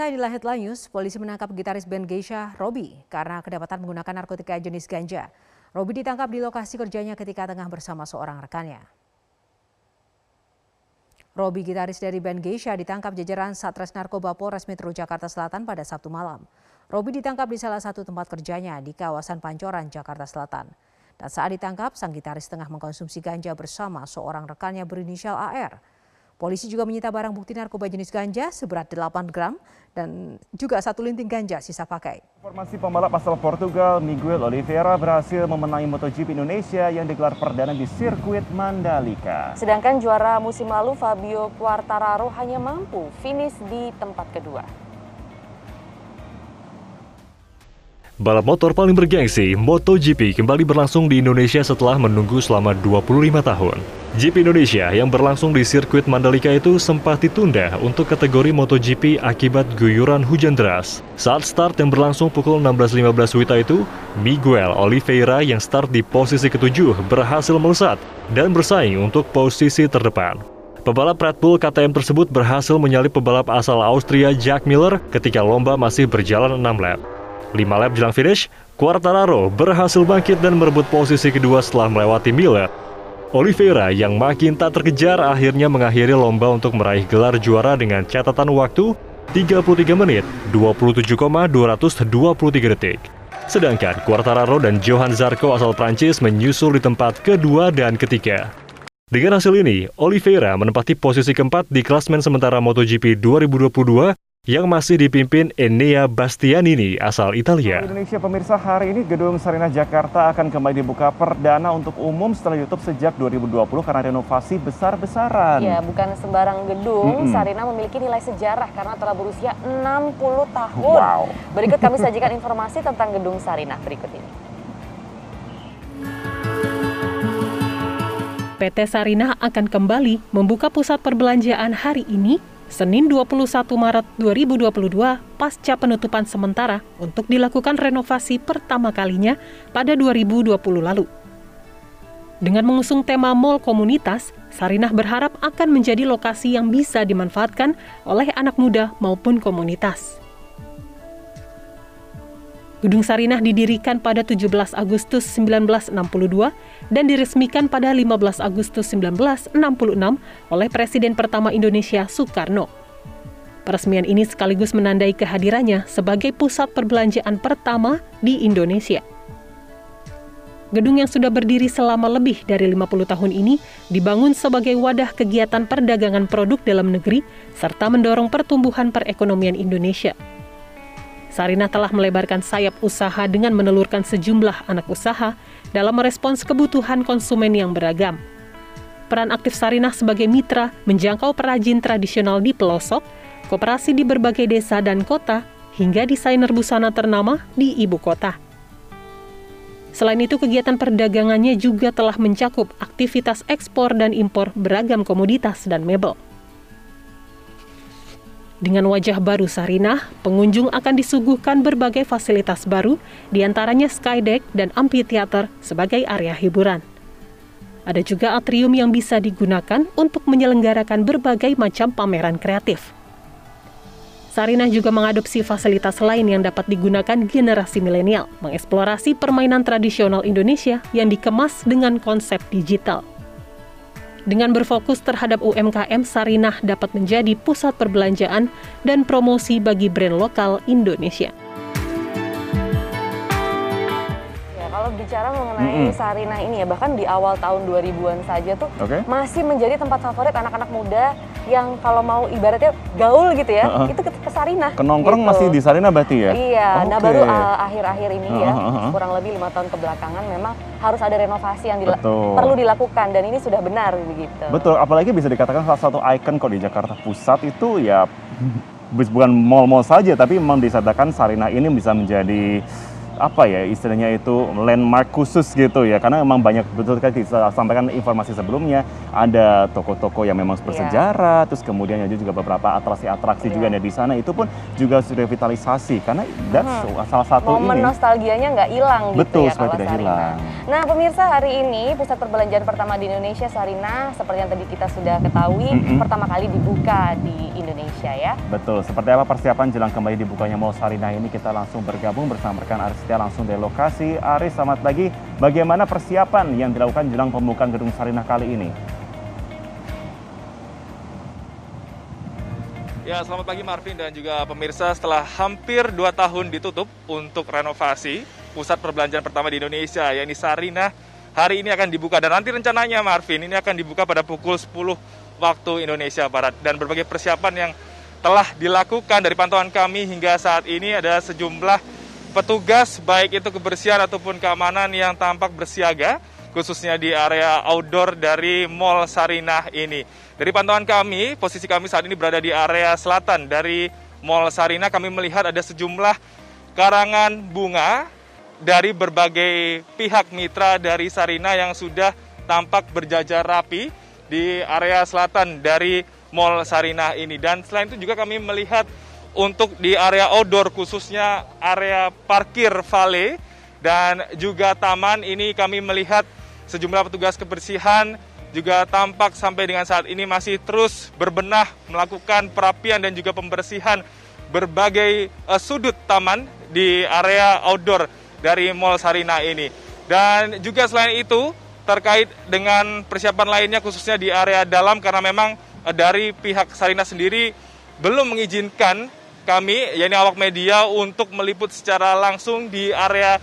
[0.00, 4.88] Pemirsa inilah headline news, polisi menangkap gitaris band Geisha, Robi, karena kedapatan menggunakan narkotika jenis
[4.88, 5.28] ganja.
[5.76, 8.80] Robi ditangkap di lokasi kerjanya ketika tengah bersama seorang rekannya.
[11.36, 16.08] Robi, gitaris dari band Geisha, ditangkap jajaran Satres Narkoba Polres Metro Jakarta Selatan pada Sabtu
[16.08, 16.48] malam.
[16.88, 20.72] Robi ditangkap di salah satu tempat kerjanya di kawasan Pancoran, Jakarta Selatan.
[21.20, 25.99] Dan saat ditangkap, sang gitaris tengah mengkonsumsi ganja bersama seorang rekannya berinisial AR.
[26.40, 29.60] Polisi juga menyita barang bukti narkoba jenis ganja seberat 8 gram
[29.92, 32.24] dan juga satu linting ganja sisa pakai.
[32.40, 38.48] Informasi pembalap asal Portugal Miguel Oliveira berhasil memenangi MotoGP Indonesia yang digelar perdana di sirkuit
[38.56, 39.52] Mandalika.
[39.52, 44.64] Sedangkan juara musim lalu Fabio Quartararo hanya mampu finish di tempat kedua.
[48.16, 53.99] Balap motor paling bergengsi, MotoGP kembali berlangsung di Indonesia setelah menunggu selama 25 tahun.
[54.18, 60.26] GP Indonesia yang berlangsung di sirkuit Mandalika itu sempat ditunda untuk kategori MotoGP akibat guyuran
[60.26, 60.98] hujan deras.
[61.14, 63.86] Saat start yang berlangsung pukul 16.15 WITA itu,
[64.18, 68.02] Miguel Oliveira yang start di posisi ketujuh berhasil melesat
[68.34, 70.42] dan bersaing untuk posisi terdepan.
[70.82, 76.10] Pebalap Red Bull KTM tersebut berhasil menyalip pebalap asal Austria Jack Miller ketika lomba masih
[76.10, 76.98] berjalan 6 lap.
[77.54, 82.79] Lima lap jelang finish, Quartararo berhasil bangkit dan merebut posisi kedua setelah melewati Miller.
[83.30, 88.90] Oliveira yang makin tak terkejar akhirnya mengakhiri lomba untuk meraih gelar juara dengan catatan waktu
[89.30, 92.98] 33 menit 27,223 detik.
[93.46, 98.50] Sedangkan Quartararo dan Johan Zarco asal Prancis menyusul di tempat kedua dan ketiga.
[99.06, 104.10] Dengan hasil ini, Oliveira menempati posisi keempat di klasmen sementara MotoGP 2022
[104.50, 107.86] yang masih dipimpin Enea Bastianini asal Italia.
[107.86, 112.82] Indonesia pemirsa hari ini Gedung Sarina Jakarta akan kembali dibuka perdana untuk umum setelah YouTube
[112.82, 113.46] sejak 2020
[113.86, 115.62] karena renovasi besar-besaran.
[115.62, 117.22] Ya, bukan sembarang gedung.
[117.22, 117.30] Mm -hmm.
[117.30, 120.18] Sarina memiliki nilai sejarah karena telah berusia 60
[120.50, 120.98] tahun.
[120.98, 121.30] Wow.
[121.54, 124.30] Berikut kami sajikan informasi tentang Gedung Sarina berikut ini.
[128.58, 134.70] PT Sarina akan kembali membuka pusat perbelanjaan hari ini Senin 21 Maret 2022
[135.34, 139.34] pasca penutupan sementara untuk dilakukan renovasi pertama kalinya
[139.74, 141.10] pada 2020 lalu.
[142.38, 147.74] Dengan mengusung tema mall komunitas, Sarinah berharap akan menjadi lokasi yang bisa dimanfaatkan
[148.06, 150.22] oleh anak muda maupun komunitas.
[152.80, 155.92] Gedung Sarinah didirikan pada 17 Agustus 1962
[156.88, 159.52] dan diresmikan pada 15 Agustus 1966
[160.48, 162.72] oleh Presiden pertama Indonesia Soekarno.
[163.68, 169.04] Peresmian ini sekaligus menandai kehadirannya sebagai pusat perbelanjaan pertama di Indonesia.
[170.72, 173.60] Gedung yang sudah berdiri selama lebih dari 50 tahun ini
[173.92, 177.20] dibangun sebagai wadah kegiatan perdagangan produk dalam negeri
[177.60, 180.16] serta mendorong pertumbuhan perekonomian Indonesia.
[181.30, 185.38] Sarinah telah melebarkan sayap usaha dengan menelurkan sejumlah anak usaha
[185.70, 188.18] dalam merespons kebutuhan konsumen yang beragam.
[189.06, 193.02] Peran aktif Sarinah sebagai mitra menjangkau perajin tradisional di pelosok,
[193.46, 195.46] koperasi di berbagai desa dan kota,
[195.78, 198.34] hingga desainer busana ternama di ibu kota.
[199.90, 206.14] Selain itu, kegiatan perdagangannya juga telah mencakup aktivitas ekspor dan impor beragam komoditas dan mebel.
[208.60, 213.00] Dengan wajah baru Sarinah, pengunjung akan disuguhkan berbagai fasilitas baru,
[213.32, 216.84] di antaranya skydeck dan amphitheater sebagai area hiburan.
[217.88, 222.92] Ada juga atrium yang bisa digunakan untuk menyelenggarakan berbagai macam pameran kreatif.
[224.30, 231.08] Sarinah juga mengadopsi fasilitas lain yang dapat digunakan generasi milenial, mengeksplorasi permainan tradisional Indonesia yang
[231.08, 233.02] dikemas dengan konsep digital.
[234.28, 238.52] Dengan berfokus terhadap UMKM, Sarinah dapat menjadi pusat perbelanjaan
[238.84, 241.32] dan promosi bagi brand lokal Indonesia.
[244.60, 245.96] Ya, kalau bicara mengenai mm -hmm.
[245.96, 249.00] Sarinah ini ya, bahkan di awal tahun 2000-an saja tuh okay.
[249.08, 251.16] masih menjadi tempat favorit anak-anak muda
[251.50, 253.88] yang kalau mau ibaratnya gaul gitu ya, uh -uh.
[253.90, 254.72] itu ke, ke Sarinah.
[254.78, 255.30] Kenongkrong gitu.
[255.34, 256.32] masih di Sarinah berarti ya?
[256.32, 256.88] Iya, okay.
[256.88, 258.44] nah baru uh, akhir-akhir ini uh -huh.
[258.46, 258.52] ya,
[258.94, 261.98] kurang lebih lima tahun kebelakangan memang harus ada renovasi yang dila
[262.38, 264.46] perlu dilakukan dan ini sudah benar begitu.
[264.48, 268.06] Betul, apalagi bisa dikatakan salah satu ikon kok di Jakarta Pusat itu ya
[269.14, 272.62] bukan mall-mall saja, tapi memang disatakan Sarinah ini bisa menjadi
[273.20, 277.12] apa ya istilahnya itu landmark khusus gitu ya karena memang banyak betul kan
[277.52, 278.82] sampaikan informasi sebelumnya
[279.12, 281.48] ada toko-toko yang memang bersejarah yeah.
[281.48, 283.54] terus kemudian ada juga beberapa atraksi-atraksi yeah.
[283.54, 284.48] juga ada di sana itu pun
[284.80, 287.04] juga sudah revitalisasi karena that's hmm.
[287.12, 287.84] salah satu momen ini.
[287.84, 290.36] nostalgianya nggak hilang gitu betul, ya tidak hilang.
[290.70, 295.18] Nah pemirsa hari ini pusat perbelanjaan pertama di Indonesia Sarina seperti yang tadi kita sudah
[295.18, 295.98] ketahui mm -hmm.
[295.98, 298.38] pertama kali dibuka di Indonesia ya.
[298.46, 298.86] Betul.
[298.86, 303.02] Seperti apa persiapan jelang kembali dibukanya Mall Sarina ini kita langsung bergabung bersama rekan Aris
[303.02, 304.14] Setia langsung dari lokasi.
[304.22, 305.10] Aris, selamat pagi.
[305.42, 308.70] Bagaimana persiapan yang dilakukan jelang pembukaan gedung Sarinah kali ini?
[313.02, 314.94] Ya, selamat pagi Marvin dan juga pemirsa.
[314.94, 320.90] Setelah hampir dua tahun ditutup untuk renovasi, pusat perbelanjaan pertama di Indonesia, yakni Sarinah,
[321.34, 322.18] hari ini akan dibuka.
[322.18, 324.70] Dan nanti rencananya Marvin, ini akan dibuka pada pukul 10
[325.40, 326.54] waktu Indonesia Barat.
[326.60, 327.70] Dan berbagai persiapan yang
[328.20, 331.80] telah dilakukan dari pantauan kami hingga saat ini ada sejumlah
[332.36, 336.20] petugas baik itu kebersihan ataupun keamanan yang tampak bersiaga
[336.52, 340.02] khususnya di area outdoor dari Mall Sarinah ini.
[340.36, 343.88] Dari pantauan kami, posisi kami saat ini berada di area selatan dari
[344.20, 344.90] Mall Sarinah.
[344.90, 346.18] Kami melihat ada sejumlah
[346.74, 348.10] karangan bunga
[348.60, 352.12] dari berbagai pihak mitra dari Sarinah yang sudah
[352.44, 353.88] tampak berjajar rapi
[354.28, 357.40] di area selatan dari Mall Sarinah ini.
[357.40, 358.86] Dan selain itu juga kami melihat
[359.34, 363.38] untuk di area outdoor khususnya area parkir vale
[363.80, 366.26] dan juga taman ini kami melihat
[366.66, 368.18] sejumlah petugas kebersihan
[368.50, 374.02] juga tampak sampai dengan saat ini masih terus berbenah melakukan perapian dan juga pembersihan
[374.50, 379.68] berbagai uh, sudut taman di area outdoor dari Mall Sarina ini.
[380.10, 381.54] Dan juga selain itu
[381.86, 385.54] terkait dengan persiapan lainnya khususnya di area dalam karena memang
[385.86, 387.54] uh, dari pihak Sarina sendiri
[388.00, 389.08] belum mengizinkan
[389.44, 393.40] kami, yakni awak media, untuk meliput secara langsung di area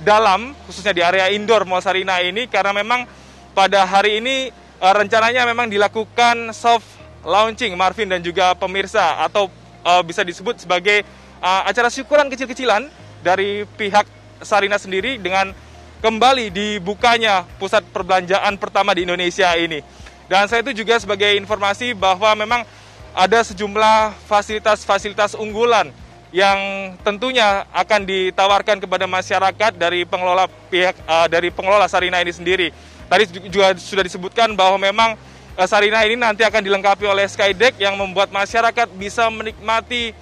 [0.00, 3.08] dalam, khususnya di area indoor Mall Sarina ini, karena memang
[3.52, 4.48] pada hari ini
[4.78, 6.86] uh, rencananya memang dilakukan soft
[7.26, 9.50] launching Marvin dan juga pemirsa, atau
[9.82, 11.02] uh, bisa disebut sebagai
[11.38, 12.90] acara syukuran kecil-kecilan
[13.22, 15.54] dari pihak Sarina sendiri dengan
[15.98, 19.82] kembali dibukanya pusat perbelanjaan pertama di Indonesia ini.
[20.28, 22.62] Dan saya itu juga sebagai informasi bahwa memang
[23.16, 25.90] ada sejumlah fasilitas-fasilitas unggulan
[26.28, 32.68] yang tentunya akan ditawarkan kepada masyarakat dari pengelola pihak uh, dari pengelola Sarina ini sendiri.
[33.08, 35.16] Tadi juga sudah disebutkan bahwa memang
[35.56, 40.12] uh, Sarina ini nanti akan dilengkapi oleh skydeck yang membuat masyarakat bisa menikmati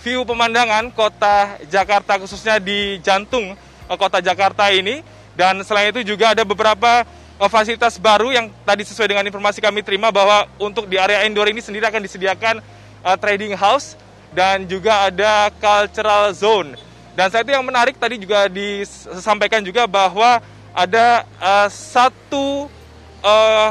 [0.00, 3.52] view pemandangan kota Jakarta khususnya di jantung
[3.86, 5.04] uh, kota Jakarta ini
[5.36, 7.04] dan selain itu juga ada beberapa
[7.40, 11.48] uh, fasilitas baru yang tadi sesuai dengan informasi kami terima bahwa untuk di area indoor
[11.52, 12.64] ini sendiri akan disediakan
[13.04, 13.96] uh, trading house
[14.30, 16.78] dan juga ada cultural zone.
[17.18, 20.38] Dan saya itu yang menarik tadi juga disampaikan juga bahwa
[20.70, 22.70] ada uh, satu
[23.20, 23.70] uh,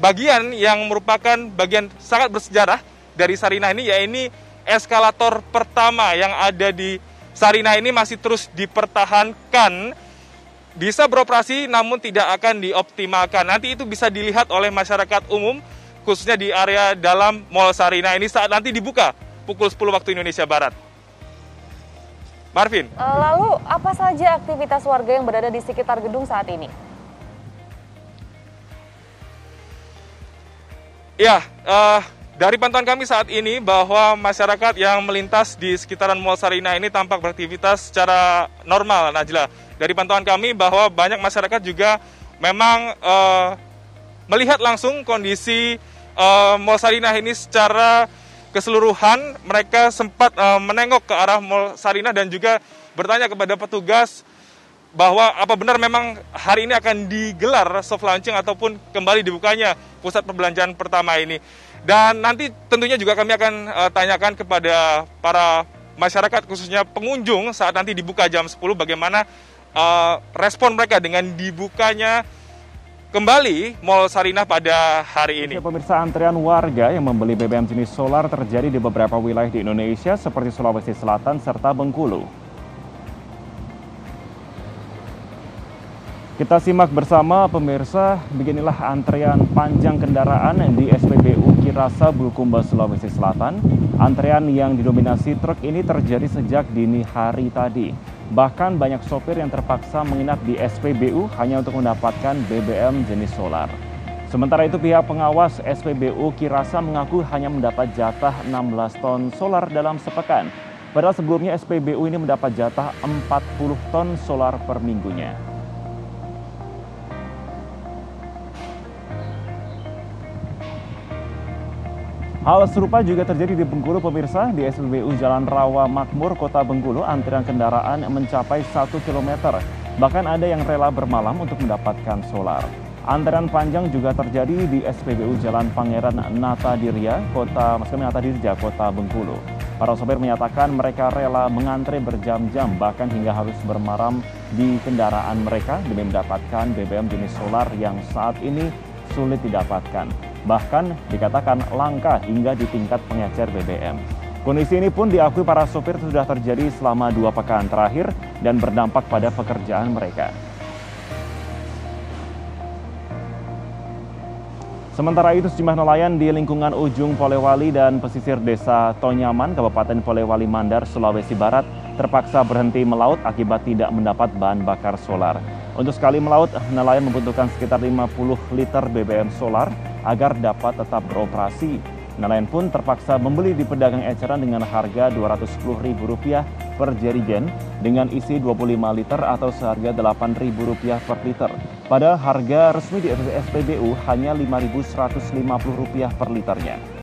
[0.00, 2.80] bagian yang merupakan bagian sangat bersejarah
[3.12, 4.32] dari Sarinah ini, yaitu
[4.70, 7.02] eskalator pertama yang ada di
[7.34, 9.94] Sarinah ini masih terus dipertahankan
[10.78, 13.42] bisa beroperasi namun tidak akan dioptimalkan.
[13.42, 15.58] Nanti itu bisa dilihat oleh masyarakat umum
[16.06, 19.12] khususnya di area dalam Mall Sarina ini saat nanti dibuka
[19.44, 20.72] pukul 10 waktu Indonesia Barat.
[22.50, 22.90] Marvin.
[22.90, 26.66] Eh, lalu apa saja aktivitas warga yang berada di sekitar gedung saat ini?
[31.20, 32.00] Ya, uh,
[32.40, 37.20] dari pantauan kami saat ini bahwa masyarakat yang melintas di sekitaran Mall Sarina ini tampak
[37.20, 39.44] beraktivitas secara normal, Najla.
[39.76, 42.00] Dari pantauan kami bahwa banyak masyarakat juga
[42.40, 43.60] memang uh,
[44.24, 45.76] melihat langsung kondisi
[46.16, 48.08] uh, Mall Sarinah ini secara
[48.56, 52.56] keseluruhan mereka sempat uh, menengok ke arah Mall Sarinah dan juga
[52.96, 54.24] bertanya kepada petugas
[54.90, 60.74] bahwa apa benar memang hari ini akan digelar soft launching ataupun kembali dibukanya pusat perbelanjaan
[60.74, 61.38] pertama ini.
[61.80, 65.64] Dan nanti tentunya juga kami akan uh, tanyakan kepada para
[65.96, 69.24] masyarakat khususnya pengunjung saat nanti dibuka jam 10 bagaimana
[69.72, 72.26] uh, respon mereka dengan dibukanya
[73.10, 75.54] kembali Mall Sarinah pada hari ini.
[75.58, 80.54] Pemirsa antrean warga yang membeli BBM jenis solar terjadi di beberapa wilayah di Indonesia seperti
[80.54, 82.39] Sulawesi Selatan serta Bengkulu.
[86.40, 93.60] Kita simak bersama pemirsa, beginilah antrean panjang kendaraan di SPBU Kirasa Bulukumba Sulawesi Selatan.
[94.00, 97.92] Antrean yang didominasi truk ini terjadi sejak dini hari tadi.
[98.32, 103.68] Bahkan banyak sopir yang terpaksa menginap di SPBU hanya untuk mendapatkan BBM jenis solar.
[104.32, 110.48] Sementara itu pihak pengawas SPBU Kirasa mengaku hanya mendapat jatah 16 ton solar dalam sepekan.
[110.96, 115.49] Padahal sebelumnya SPBU ini mendapat jatah 40 ton solar per minggunya.
[122.40, 124.48] Hal serupa juga terjadi di Bengkulu pemirsa.
[124.48, 129.60] Di SPBU Jalan Rawa Makmur, Kota Bengkulu, antrian kendaraan mencapai 1 km.
[130.00, 132.64] Bahkan ada yang rela bermalam untuk mendapatkan solar.
[133.04, 139.36] Antrean panjang juga terjadi di SPBU Jalan Pangeran Natadirya, Kota maksudnya Natadirja, Kota Bengkulu.
[139.76, 144.24] Para sopir menyatakan mereka rela mengantre berjam-jam bahkan hingga harus bermaram
[144.56, 148.72] di kendaraan mereka demi mendapatkan BBM jenis solar yang saat ini
[149.12, 150.29] sulit didapatkan.
[150.48, 154.00] Bahkan dikatakan langka hingga di tingkat pengecer BBM.
[154.40, 158.08] Kondisi ini pun diakui para sopir sudah terjadi selama dua pekan terakhir
[158.40, 160.32] dan berdampak pada pekerjaan mereka.
[164.96, 170.84] Sementara itu sejumlah nelayan di lingkungan ujung Polewali dan pesisir desa Tonyaman, Kabupaten Polewali Mandar,
[170.84, 171.64] Sulawesi Barat
[171.96, 175.40] terpaksa berhenti melaut akibat tidak mendapat bahan bakar solar.
[175.76, 178.12] Untuk sekali melaut, nelayan membutuhkan sekitar 50
[178.56, 179.72] liter BBM solar
[180.04, 181.80] agar dapat tetap beroperasi.
[182.20, 186.44] Nelayan pun terpaksa membeli di pedagang eceran dengan harga Rp210.000
[186.76, 187.48] per jerigen
[187.80, 191.50] dengan isi 25 liter atau seharga Rp8.000 per liter.
[191.88, 193.08] Pada harga resmi di
[193.48, 196.99] SPBU hanya Rp5.150 per liternya.